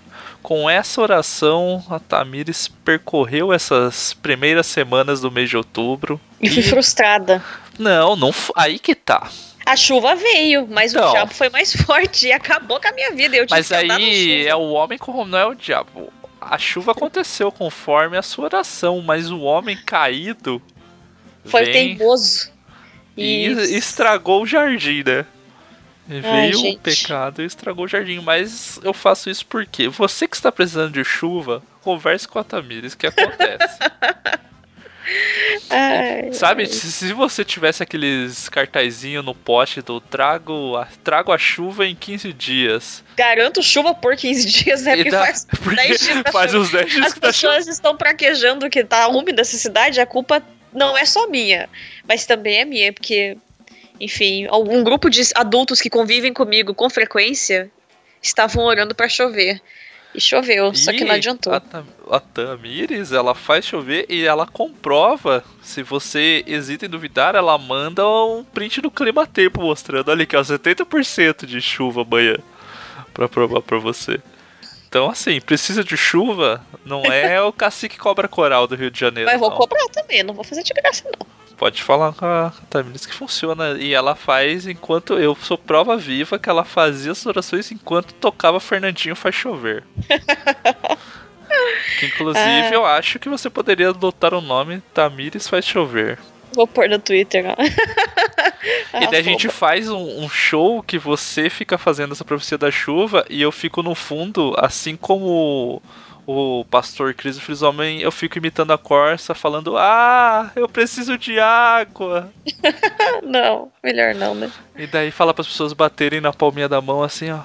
[0.42, 6.20] Com essa oração, a Tamires percorreu essas primeiras semanas do mês de outubro.
[6.40, 7.42] E fui frustrada.
[7.78, 8.32] Não, não.
[8.56, 9.28] Aí que tá.
[9.66, 11.08] A chuva veio, mas Então.
[11.08, 13.36] o diabo foi mais forte e acabou com a minha vida.
[13.36, 16.12] Eu Mas aí é o homem como não é o diabo.
[16.40, 20.60] A chuva aconteceu conforme a sua oração, mas o homem caído
[21.46, 22.50] Foi vem teimoso.
[23.16, 25.26] e E estragou o jardim, né?
[26.06, 26.80] Veio o gente.
[26.80, 28.20] pecado e estragou o jardim.
[28.20, 32.94] Mas eu faço isso porque você que está precisando de chuva, converse com a Tamires,
[32.94, 33.78] que acontece.
[35.68, 41.38] Ai, Sabe, se, se você tivesse aqueles cartazinhos no poste do trago a, trago a
[41.38, 43.04] chuva em 15 dias.
[43.16, 44.96] Garanto chuva por 15 dias, né?
[44.96, 47.96] Porque dá- faz porque 10 dias tá faz uns 10 dias As tá pessoas estão
[47.96, 51.68] praquejando que tá úmida essa cidade, a culpa não é só minha,
[52.08, 53.36] mas também é minha, porque,
[54.00, 57.70] enfim, algum grupo de adultos que convivem comigo com frequência
[58.22, 59.60] estavam orando pra chover.
[60.14, 61.52] E choveu, só que E não adiantou.
[61.52, 61.62] A,
[62.08, 65.42] a Tamires, ela faz chover e ela comprova.
[65.60, 70.36] Se você hesita em duvidar, ela manda um print do clima tempo mostrando ali que
[70.36, 72.36] é 70% de chuva amanhã
[73.12, 74.20] pra provar pra você.
[74.88, 79.28] Então, assim, precisa de chuva, não é o cacique cobra coral do Rio de Janeiro.
[79.28, 79.56] Mas vou não.
[79.56, 81.26] cobrar também, não vou fazer de graça, não.
[81.56, 83.76] Pode falar com a Tamires que funciona.
[83.78, 85.14] E ela faz enquanto.
[85.14, 89.84] Eu sou prova viva que ela fazia as orações enquanto tocava Fernandinho Faz Chover.
[91.98, 92.70] que inclusive Ah.
[92.72, 96.18] eu acho que você poderia adotar o nome Tamires Faz Chover.
[96.54, 97.44] Vou pôr no Twitter,
[98.94, 102.70] e daí a gente faz um, um show que você fica fazendo essa profecia da
[102.70, 105.82] chuva e eu fico no fundo, assim como
[106.26, 112.32] o, pastor Cris Frisomem, eu fico imitando a Corsa, falando: Ah, eu preciso de água.
[113.22, 114.50] Não, melhor não, né?
[114.76, 117.40] E daí fala para as pessoas baterem na palminha da mão assim, ó.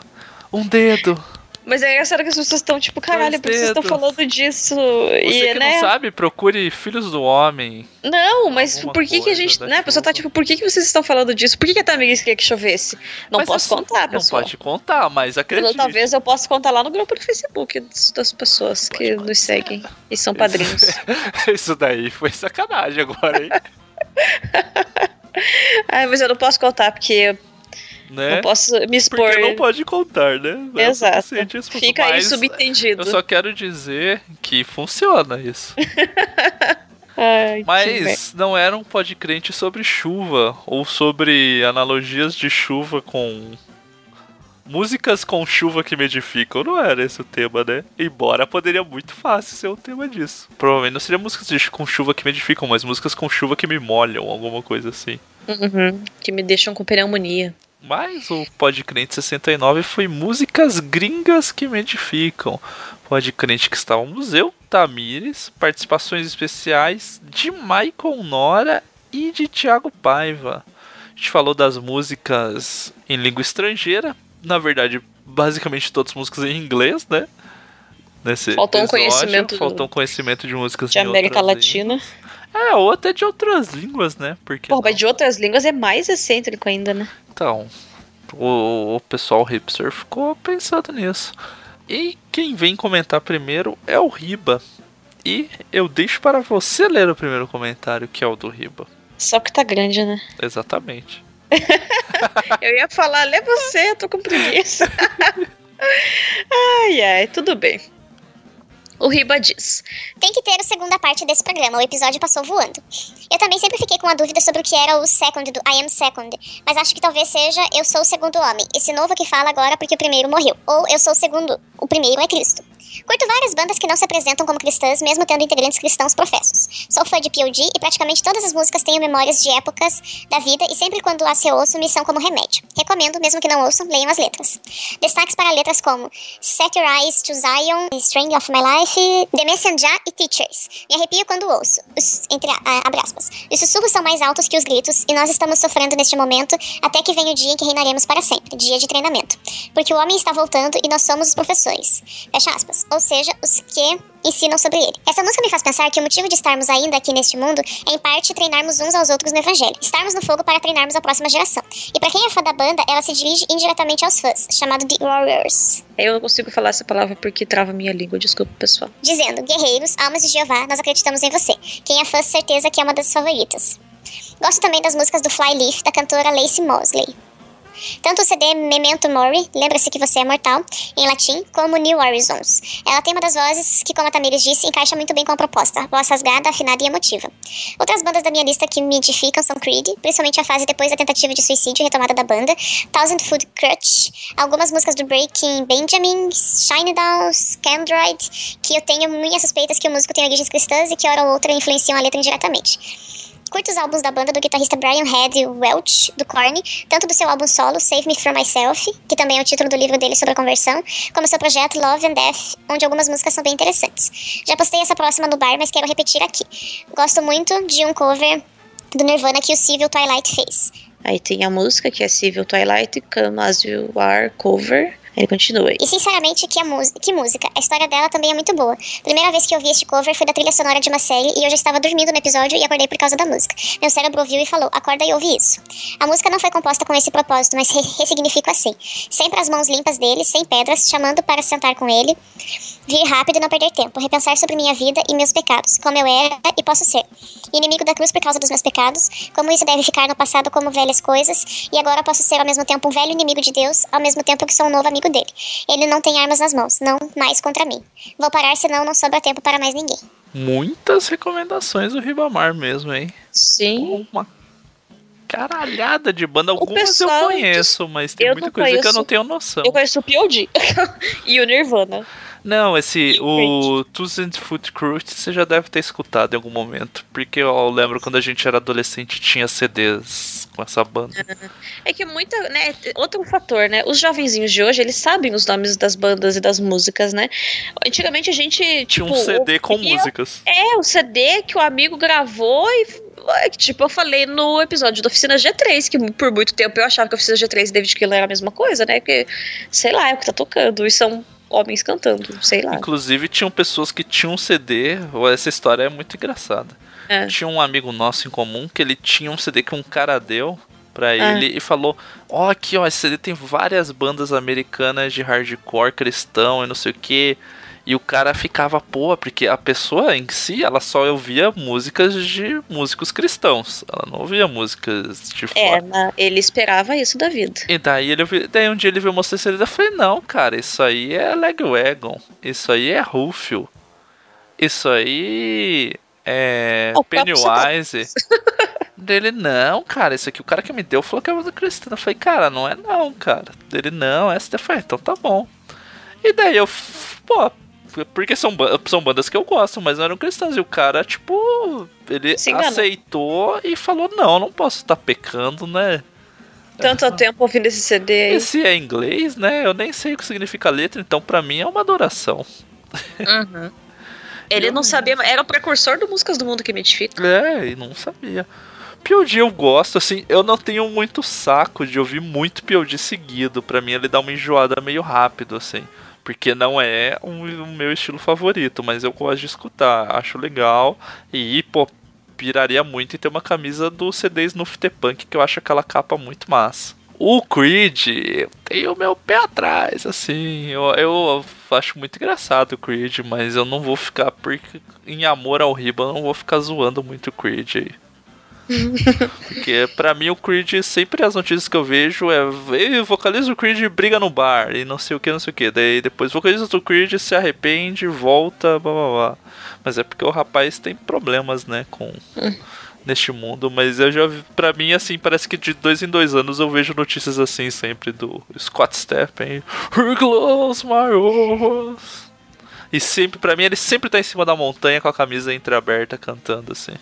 [0.52, 1.22] Um dedo.
[1.70, 4.76] Mas é engraçado que as pessoas estão tipo, caralho, por que vocês estão falando disso?
[4.76, 5.74] Você e, que né?
[5.74, 7.88] não sabe, procure Filhos do Homem.
[8.04, 9.62] Não, mas por que, que a gente.
[9.62, 11.58] Né, a pessoa tá tipo, por que, que vocês estão falando disso?
[11.60, 12.98] Por que, que a Tamiris queria que chovesse?
[13.30, 14.42] Não Mas posso assim, contar, Não pessoal.
[14.42, 15.78] pode contar, mas Ou acredite.
[15.78, 17.80] Talvez eu possa contar lá no grupo do Facebook
[18.16, 20.84] das, pessoas que nos seguem e são padrinhos.
[21.54, 23.50] Isso daí foi sacanagem agora, hein?
[25.88, 27.38] Ai, mas eu não posso contar porque
[28.10, 28.36] né?
[28.36, 29.20] não posso me expor.
[29.30, 30.54] Porque não pode contar, né?
[30.74, 31.36] Não é Exato.
[31.58, 33.02] isso, Fica aí subentendido.
[33.02, 35.76] Eu só quero dizer que funciona isso.
[37.16, 37.64] Ai.
[37.66, 43.52] Mas não era um podcrente sobre chuva ou sobre analogias de chuva com
[44.66, 46.64] músicas com chuva que me edificam.
[46.64, 47.84] Não era esse o tema, né?
[47.98, 50.48] Embora poderia muito fácil ser o tema disso.
[50.58, 53.68] Provavelmente não seria músicas de- com chuva que me edificam, mas músicas com chuva que
[53.68, 55.20] me molham, alguma coisa assim.
[55.48, 57.54] Uhum, que me deixam com pneumonia.
[57.82, 62.60] Mas o Podcrente 69 foi músicas gringas que me edificam.
[63.08, 70.64] Podcrente que estávamos eu, Tamires, participações especiais de Michael Nora e de Thiago Paiva.
[70.68, 76.58] A gente falou das músicas em língua estrangeira, na verdade, basicamente todas as músicas em
[76.58, 77.30] inglês, né?
[78.24, 79.08] Nesse Faltou um episódio.
[79.08, 81.96] conhecimento faltou um conhecimento de músicas De América Latina.
[81.96, 82.14] línguas.
[82.54, 84.36] É, ou até de outras línguas, né?
[84.44, 87.08] Porque Pô, mas de outras línguas é mais excêntrico ainda, né?
[87.32, 87.68] então,
[88.34, 91.32] o, o pessoal hipster ficou pensando nisso.
[91.88, 94.62] E quem vem comentar primeiro é o Riba.
[95.26, 98.88] E eu deixo para você ler o primeiro comentário, que é o do Riba.
[99.18, 100.20] Só que tá grande, né?
[100.42, 101.24] Exatamente.
[102.62, 104.86] Eu ia falar, lê você, eu tô com preguiça.
[106.52, 107.80] ai, ai, tudo bem.
[109.00, 109.82] O Riba diz:
[110.20, 112.84] Tem que ter a segunda parte desse programa, o episódio passou voando.
[113.32, 115.82] Eu também sempre fiquei com a dúvida sobre o que era o second do I
[115.82, 119.26] am second, mas acho que talvez seja eu sou o segundo homem, esse novo que
[119.26, 122.62] fala agora porque o primeiro morreu, ou eu sou o segundo, o primeiro é Cristo.
[123.06, 126.88] Curto várias bandas que não se apresentam como cristãs, mesmo tendo integrantes cristãos professos.
[126.90, 130.66] Sou fã de POD e praticamente todas as músicas tenho memórias de épocas da vida
[130.70, 132.64] e sempre quando as reouço me são como remédio.
[132.78, 134.60] Recomendo, mesmo que não ouçam, leiam as letras.
[135.02, 136.10] Destaques para letras como
[136.42, 140.70] Set Your Eyes to Zion, String of My Life, The Messenger e Teachers.
[140.90, 142.50] Me arrepio quando ouço, os, entre
[143.04, 143.30] aspas.
[143.52, 147.02] Os sussurros são mais altos que os gritos e nós estamos sofrendo neste momento até
[147.02, 149.38] que venha o dia em que reinaremos para sempre, dia de treinamento.
[149.74, 152.02] Porque o homem está voltando e nós somos os professores.
[152.32, 152.79] Fecha aspas.
[152.92, 154.94] Ou seja, os que ensinam sobre ele.
[155.08, 157.94] Essa música me faz pensar que o motivo de estarmos ainda aqui neste mundo é,
[157.94, 159.76] em parte, treinarmos uns aos outros no evangelho.
[159.82, 161.64] Estarmos no fogo para treinarmos a próxima geração.
[161.94, 164.98] E para quem é fã da banda, ela se dirige indiretamente aos fãs, chamado de
[165.00, 165.84] Warriors.
[165.98, 168.90] Eu não consigo falar essa palavra porque trava minha língua, desculpa, pessoal.
[169.02, 171.54] Dizendo, guerreiros, almas de Jeová, nós acreditamos em você.
[171.86, 173.80] Quem é fã, certeza que é uma das favoritas.
[174.42, 177.16] Gosto também das músicas do Flyleaf, da cantora Lacey Mosley.
[178.02, 180.64] Tanto o CD Memento Mori, Lembra-se que você é mortal,
[180.96, 182.62] em latim, como New Horizons.
[182.86, 185.38] Ela tem uma das vozes que, como a Tamires disse, encaixa muito bem com a
[185.38, 187.30] proposta, voz rasgada, afinada e emotiva.
[187.80, 190.98] Outras bandas da minha lista que me edificam são Creed, principalmente a fase depois da
[190.98, 192.56] tentativa de suicídio e retomada da banda,
[192.92, 199.42] Thousand Foot Crutch, algumas músicas do Breaking Benjamin, Shine Down, Scandroid, que eu tenho minhas
[199.42, 202.20] suspeitas que o músico tem origens cristãs e que hora ou outra influenciam a letra
[202.20, 203.29] indiretamente.
[203.50, 207.28] Curto os álbuns da banda do guitarrista Brian Head Welch, do Korn, tanto do seu
[207.28, 210.34] álbum solo Save Me From Myself, que também é o título do livro dele sobre
[210.34, 210.84] a conversão,
[211.16, 214.44] como seu projeto Love and Death, onde algumas músicas são bem interessantes.
[214.46, 216.44] Já postei essa próxima no bar, mas quero repetir aqui.
[216.96, 218.44] Gosto muito de um cover
[218.96, 220.72] do Nirvana que o Civil Twilight fez.
[221.04, 224.99] Aí tem a música que é Civil Twilight, Come As You Are Cover.
[225.20, 225.70] Ele continua.
[225.78, 226.62] E sinceramente, que,
[227.02, 227.50] que música.
[227.54, 228.78] A história dela também é muito boa.
[229.04, 231.44] Primeira vez que eu vi este cover foi da trilha sonora de uma série e
[231.44, 233.54] eu já estava dormindo no episódio e acordei por causa da música.
[233.82, 235.60] Meu cérebro ouviu e falou: acorda e ouve isso.
[236.00, 238.74] A música não foi composta com esse propósito, mas re ressignifico assim.
[239.10, 242.16] Sempre as mãos limpas dele, sem pedras, chamando para sentar com ele,
[242.88, 246.08] vir rápido e não perder tempo, repensar sobre minha vida e meus pecados, como eu
[246.08, 247.04] era e posso ser.
[247.52, 250.72] Inimigo da cruz por causa dos meus pecados, como isso deve ficar no passado como
[250.72, 254.00] velhas coisas, e agora posso ser ao mesmo tempo um velho inimigo de Deus, ao
[254.00, 255.28] mesmo tempo que sou um novo amigo dele.
[255.68, 257.84] Ele não tem armas nas mãos, não mais contra mim.
[258.18, 259.98] Vou parar, senão não sobra tempo para mais ninguém.
[260.34, 263.12] Muitas recomendações do Ribamar mesmo, hein?
[263.32, 264.08] Sim.
[264.12, 264.28] Uma
[265.28, 266.52] caralhada de banda.
[266.52, 269.64] Algumas pessoal, eu conheço, mas tem muita coisa conheço, que eu não tenho noção.
[269.66, 270.50] Eu conheço o P.O.D.
[271.26, 272.06] e o Nirvana.
[272.44, 277.06] Não, esse, o Thousand Foot Cruise você já deve ter escutado em algum momento.
[277.12, 281.14] Porque eu lembro quando a gente era adolescente tinha CDs com essa banda.
[281.86, 285.76] É que muita, né, outro fator, né, os jovenzinhos de hoje, eles sabem os nomes
[285.78, 287.30] das bandas e das músicas, né.
[287.86, 289.12] Antigamente a gente, Tinha tipo...
[289.12, 290.42] um CD com músicas.
[290.46, 293.10] É, o CD que o amigo gravou e
[293.58, 297.16] Tipo, eu falei no episódio da Oficina G3, que por muito tempo eu achava que
[297.16, 299.00] a Oficina G3 e David Killer era a mesma coisa, né?
[299.00, 299.28] Que,
[299.70, 300.86] sei lá, é o que tá tocando.
[300.86, 302.76] E são homens cantando, sei lá.
[302.76, 304.98] Inclusive, tinham pessoas que tinham um CD.
[305.34, 306.76] Essa história é muito engraçada.
[307.08, 307.26] É.
[307.26, 310.60] Tinha um amigo nosso em comum que ele tinha um CD que um cara deu
[310.94, 311.34] pra é.
[311.34, 311.98] ele e falou:
[312.30, 316.76] Ó, oh, aqui, ó, esse CD tem várias bandas americanas de hardcore cristão e não
[316.76, 317.38] sei o que.
[317.90, 322.62] E o cara ficava, pô, porque a pessoa em si, ela só ouvia músicas de
[322.70, 323.84] músicos cristãos.
[323.92, 326.14] Ela não ouvia músicas de é, fora.
[326.16, 327.62] É, ele esperava isso da vida.
[327.68, 330.84] E daí, ele, daí um dia ele viu uma sinceridade e falei, não, cara, isso
[330.84, 332.22] aí é Legwagon.
[332.44, 333.68] Isso aí é Rufio.
[334.56, 338.08] Isso aí é oh, Pennywise.
[338.96, 341.90] dele, não, cara, isso aqui o cara que me deu falou que era do cristão.
[341.90, 343.52] Eu falei, cara, não é não, cara.
[343.68, 345.48] Dele, não, essa daí foi, então tá bom.
[346.24, 346.70] E daí eu,
[347.26, 347.52] pô,
[348.06, 350.56] porque são, são bandas que eu gosto, mas não eram cristãs.
[350.56, 356.04] E o cara, tipo, ele aceitou e falou: não, não posso estar tá pecando, né?
[356.78, 358.36] Tanto tempo ouvindo esse CD aí.
[358.36, 359.66] Esse é inglês, né?
[359.66, 362.46] Eu nem sei o que significa letra, então para mim é uma adoração.
[363.20, 363.72] Uhum.
[364.50, 367.26] Ele eu não sabia, era o precursor do Músicas do Mundo que me edifica.
[367.26, 368.48] É, e não sabia.
[369.04, 373.62] POD eu gosto, assim, eu não tenho muito saco de ouvir muito POD seguido.
[373.62, 375.84] Pra mim ele dá uma enjoada meio rápido, assim.
[376.24, 380.38] Porque não é o um, um meu estilo favorito, mas eu gosto de escutar, acho
[380.38, 380.98] legal.
[381.34, 381.88] E, pô,
[382.38, 385.84] piraria muito em ter uma camisa do CD Snuff The Punk, que eu acho aquela
[385.84, 386.96] capa muito massa.
[387.22, 390.68] O Creed, eu tenho meu pé atrás, assim.
[390.68, 395.62] Eu, eu acho muito engraçado o Creed, mas eu não vou ficar, porque em amor
[395.62, 397.92] ao Riba, eu não vou ficar zoando muito o Creed aí.
[399.48, 403.90] Porque pra mim o Creed, sempre as notícias que eu vejo é vocaliza o Creed
[403.90, 405.72] briga no bar e não sei o que, não sei o que.
[405.72, 409.38] Daí depois vocaliza o Creed, se arrepende, volta, blá blá blá.
[409.84, 412.14] Mas é porque o rapaz tem problemas, né, com
[413.06, 413.72] neste mundo.
[413.72, 416.70] Mas eu já vi, pra mim, assim, parece que de dois em dois anos eu
[416.70, 419.64] vejo notícias assim sempre do Scott Steppen.
[420.18, 421.96] Glows my
[422.92, 426.18] E sempre, pra mim, ele sempre tá em cima da montanha com a camisa entreaberta
[426.18, 426.94] cantando, assim.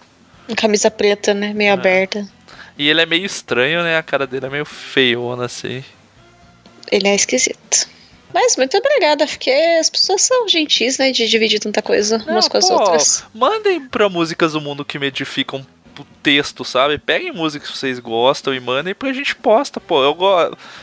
[0.56, 1.54] Camisa preta, né?
[1.54, 1.74] Meio é.
[1.74, 2.28] aberta.
[2.78, 3.98] E ele é meio estranho, né?
[3.98, 5.84] A cara dele é meio feiona, assim.
[6.92, 7.88] Ele é esquisito.
[8.34, 11.12] Mas muito obrigada, porque as pessoas são gentis, né?
[11.12, 13.24] De dividir tanta coisa Não, umas com as outras.
[13.34, 15.66] Mandem pra músicas do mundo que me edificam
[16.00, 17.00] o texto, sabe?
[17.00, 20.04] Peguem músicas que vocês gostam e mandem pra gente posta, pô.
[20.04, 20.18] Eu,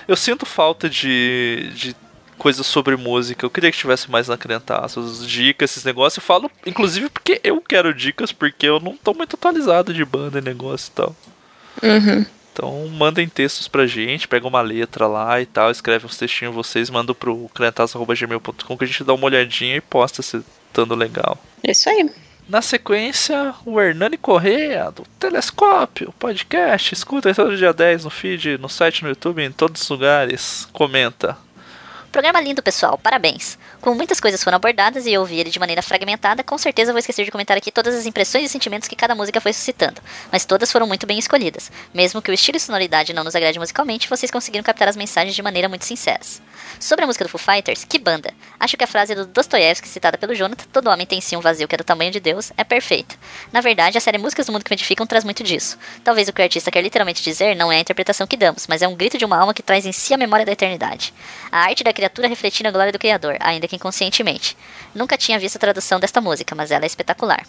[0.08, 1.96] eu sinto falta de, de
[2.44, 3.46] coisas sobre música.
[3.46, 6.18] Eu queria que tivesse mais na Crentaços, dicas, esses negócios.
[6.18, 10.40] Eu falo, inclusive, porque eu quero dicas, porque eu não tô muito atualizado de banda
[10.40, 11.16] e negócio e tal.
[11.82, 12.26] Uhum.
[12.52, 16.90] Então mandem textos pra gente, pega uma letra lá e tal, escreve uns textinhos vocês,
[16.90, 21.38] manda pro crentaço.gmail.com que a gente dá uma olhadinha e posta se estando legal.
[21.62, 22.10] É isso aí.
[22.46, 26.92] Na sequência, o Hernani Correia, do Telescópio, podcast.
[26.92, 30.68] Escuta todo dia 10 no feed, no site, no YouTube, em todos os lugares.
[30.74, 31.38] Comenta.
[32.14, 32.96] Programa lindo, pessoal.
[32.96, 33.58] Parabéns.
[33.80, 37.00] Como muitas coisas foram abordadas e eu ouvi ele de maneira fragmentada, com certeza vou
[37.00, 40.44] esquecer de comentar aqui todas as impressões e sentimentos que cada música foi suscitando, mas
[40.44, 41.72] todas foram muito bem escolhidas.
[41.92, 45.34] Mesmo que o estilo e sonoridade não nos agrade musicalmente, vocês conseguiram captar as mensagens
[45.34, 46.40] de maneira muito sinceras.
[46.78, 48.32] Sobre a música do Foo Fighters, que banda!
[48.60, 51.66] Acho que a frase do Dostoiévski citada pelo Jonathan, todo homem tem sim um vazio
[51.66, 53.16] que é do tamanho de Deus, é perfeita.
[53.52, 55.76] Na verdade, a série Músicas do Mundo que Me Edificam traz muito disso.
[56.04, 58.82] Talvez o que o artista quer literalmente dizer não é a interpretação que damos, mas
[58.82, 61.12] é um grito de uma alma que traz em si a memória da eternidade.
[61.50, 64.56] A arte da criatura refletindo a glória do Criador, ainda que inconscientemente.
[64.94, 67.46] Nunca tinha visto a tradução desta música, mas ela é espetacular.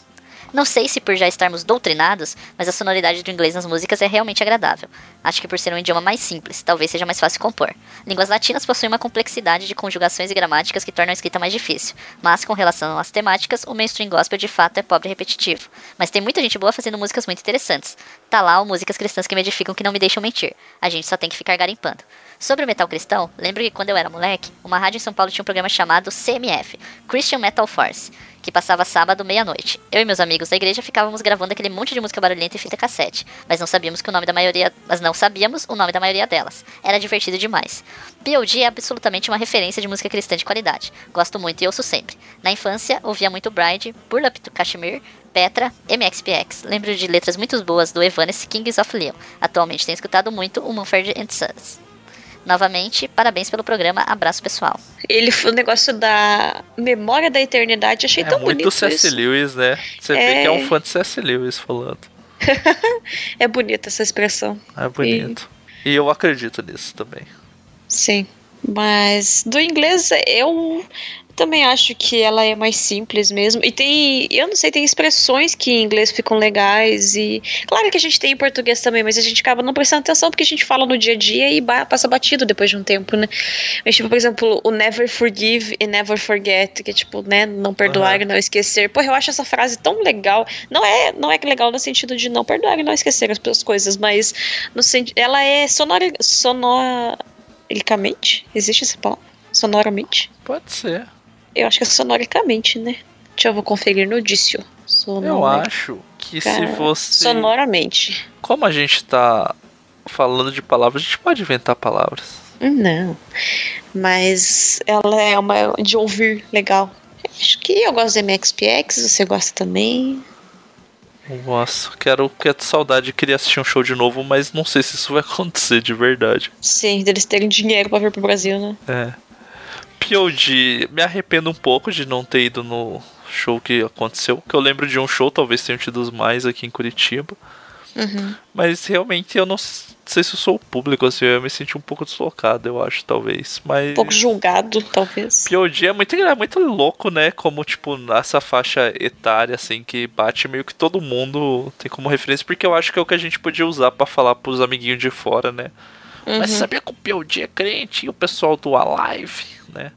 [0.56, 4.08] Não sei se por já estarmos doutrinados, mas a sonoridade do inglês nas músicas é
[4.08, 4.88] realmente agradável.
[5.22, 7.76] Acho que por ser um idioma mais simples, talvez seja mais fácil compor.
[8.08, 11.94] Línguas latinas possuem uma complexidade de conjugações e gramáticas que tornam a escrita mais difícil,
[12.22, 15.68] mas com relação às temáticas, o mainstream gospel de fato é pobre e repetitivo.
[15.98, 17.98] Mas tem muita gente boa fazendo músicas muito interessantes.
[18.30, 20.56] Tá lá o Músicas Cristãs que me edificam que não me deixam mentir.
[20.82, 22.02] A gente só tem que ficar garimpando.
[22.40, 25.32] Sobre o metal cristão, lembro que quando eu era moleque, uma rádio em São Paulo
[25.32, 28.12] tinha um programa chamado CMF, Christian Metal Force,
[28.46, 29.82] que passava sábado meia-noite.
[29.92, 32.78] Eu e meus amigos da igreja ficávamos gravando aquele monte de música barulhenta e fita
[32.78, 36.00] cassete, mas não sabíamos que o nome da maioria, mas não sabíamos o nome da
[36.00, 36.64] maioria delas.
[36.84, 37.84] Era divertido demais.
[38.24, 40.94] POD é absolutamente uma referência de música cristã de qualidade.
[41.12, 42.16] Gosto muito e ouço sempre.
[42.44, 45.02] Na infância, ouvia muito Bride, Burla to Kashmir,
[45.34, 46.66] Petra, MXPX.
[46.66, 49.16] Lembro de letras muito boas do Evanescence Kings of Leon.
[49.42, 51.85] Atualmente tenho escutado muito o Mumford Sons.
[52.46, 54.02] Novamente, parabéns pelo programa.
[54.02, 54.80] Abraço, pessoal.
[55.10, 58.06] Ele foi o negócio da memória da eternidade.
[58.06, 58.60] Achei é tão bonito.
[58.60, 59.10] É muito C.S.
[59.10, 59.80] Lewis, né?
[60.00, 60.28] Você é...
[60.28, 61.20] vê que é um fã de C.S.
[61.22, 62.00] Lewis falando.
[63.40, 64.60] é bonita essa expressão.
[64.78, 65.50] É bonito.
[65.84, 65.92] E...
[65.92, 67.24] e eu acredito nisso também.
[67.88, 68.28] Sim.
[68.68, 70.84] Mas do inglês eu
[71.36, 73.62] também acho que ela é mais simples mesmo.
[73.64, 77.16] E tem, eu não sei, tem expressões que em inglês ficam legais.
[77.16, 80.02] E claro que a gente tem em português também, mas a gente acaba não prestando
[80.02, 82.84] atenção porque a gente fala no dia a dia e passa batido depois de um
[82.84, 83.28] tempo, né?
[83.84, 87.74] Mas, tipo, por exemplo, o never forgive e never forget, que é tipo, né, não
[87.74, 88.22] perdoar uhum.
[88.22, 88.90] e não esquecer.
[88.90, 90.48] Pô, eu acho essa frase tão legal.
[90.70, 93.64] Não é, não é legal no sentido de não perdoar e não esquecer as, as
[93.64, 94.34] coisas, mas
[94.74, 94.82] no
[95.16, 98.46] ela é sonora, sonoricamente.
[98.54, 99.24] Existe essa palavra?
[99.52, 100.32] Sonoramente?
[100.44, 101.08] Pode ser.
[101.56, 102.98] Eu acho que é sonoricamente, né?
[103.36, 104.64] Deixa eu vou conferir no dício.
[104.86, 105.26] Sonor...
[105.26, 107.24] Eu acho que se você.
[107.24, 108.28] Sonoramente.
[108.42, 109.56] Como a gente tá
[110.06, 112.46] falando de palavras, a gente pode inventar palavras.
[112.60, 113.18] Não.
[113.94, 116.92] Mas ela é uma de ouvir legal.
[117.40, 120.24] Acho que eu gosto do MXPX, você gosta também.
[121.46, 125.12] Nossa, quero, quero saudade, queria assistir um show de novo, mas não sei se isso
[125.14, 126.52] vai acontecer de verdade.
[126.62, 128.78] Sim, deles terem dinheiro pra vir pro Brasil, né?
[128.88, 129.14] É.
[130.08, 134.44] POD, me arrependo um pouco de não ter ido no show que aconteceu.
[134.48, 137.36] Que eu lembro de um show, talvez tenha tido os mais aqui em Curitiba.
[137.96, 138.36] Uhum.
[138.54, 141.82] Mas realmente eu não sei se eu sou o público, assim, eu me senti um
[141.82, 143.62] pouco deslocado, eu acho, talvez.
[143.64, 143.92] Mas...
[143.92, 145.46] Um pouco julgado, talvez.
[145.48, 147.32] POD é muito, é muito louco, né?
[147.32, 152.46] Como, tipo, nessa faixa etária, assim, que bate meio que todo mundo tem como referência,
[152.46, 155.00] porque eu acho que é o que a gente podia usar para falar pros amiguinhos
[155.00, 155.72] de fora, né?
[156.26, 156.40] Uhum.
[156.40, 159.92] Mas sabia que o POD é crente e o pessoal do Alive, né?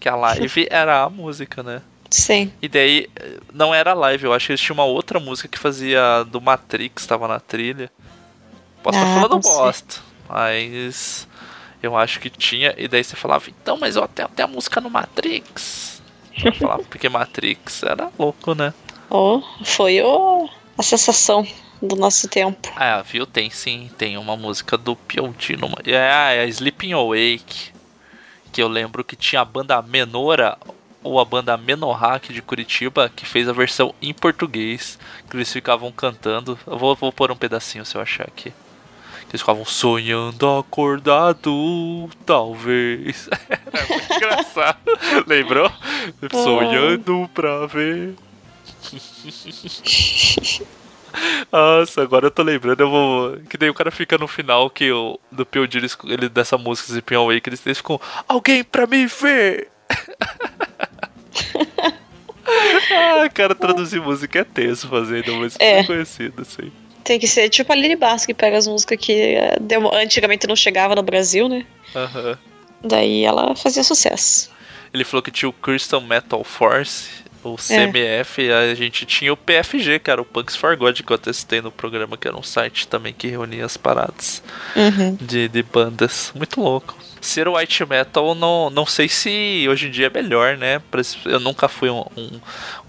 [0.00, 1.82] Que a live era a música, né?
[2.10, 2.52] Sim.
[2.62, 3.08] E daí,
[3.52, 7.06] não era live, eu acho que eles tinham uma outra música que fazia do Matrix,
[7.06, 7.90] tava na trilha.
[8.82, 9.96] Posso estar ah, falando bosta,
[10.28, 11.26] mas
[11.82, 12.74] eu acho que tinha.
[12.76, 16.02] E daí você falava, então, mas eu até, até a música no Matrix.
[16.44, 18.72] Eu falava, porque Matrix era louco, né?
[19.10, 20.48] Oh, foi o...
[20.78, 21.46] a sensação
[21.86, 22.72] do nosso tempo.
[22.76, 23.26] Ah, viu?
[23.26, 25.56] Tem sim, tem uma música do P.O.D.
[25.56, 25.78] numa.
[25.84, 27.72] É, é Sleeping Awake.
[28.52, 30.56] Que eu lembro que tinha a banda Menora,
[31.02, 34.98] ou a banda Menorhack de Curitiba, que fez a versão em português.
[35.28, 36.58] Que eles ficavam cantando.
[36.66, 38.52] Eu vou, vou pôr um pedacinho se eu achar aqui.
[39.28, 43.28] Eles ficavam sonhando acordado, talvez.
[43.50, 44.78] Era muito engraçado.
[45.26, 45.70] Lembrou?
[46.30, 48.14] Sonhando pra ver.
[51.52, 53.36] Nossa, agora eu tô lembrando, eu vou.
[53.48, 55.78] Que daí o cara fica no final que o do P.O.D.
[56.04, 58.00] Ele, dessa música Zipping Away, que eles, eles ficam.
[58.28, 59.68] Alguém pra me ver!
[62.90, 65.84] ah, cara, traduzir música é tenso fazendo música É.
[65.84, 66.70] conhecida, assim.
[67.02, 69.56] Tem que ser tipo a Lily Bass, que pega as músicas que eh,
[69.92, 71.66] antigamente não chegava no Brasil, né?
[71.94, 72.38] Aham.
[72.82, 74.50] Daí ela fazia sucesso.
[74.92, 77.08] Ele falou que tinha o Crystal Metal Force.
[77.44, 81.18] O CMF, e a gente tinha o PFG, cara, o Punks for God, que eu
[81.18, 84.42] testei no programa, que era um site também que reunia as paradas
[84.74, 85.16] Uhum.
[85.20, 86.32] de, de bandas.
[86.34, 86.96] Muito louco.
[87.20, 90.82] Ser o white metal, não, não sei se hoje em dia é melhor, né?
[91.24, 92.30] Eu nunca fui um- um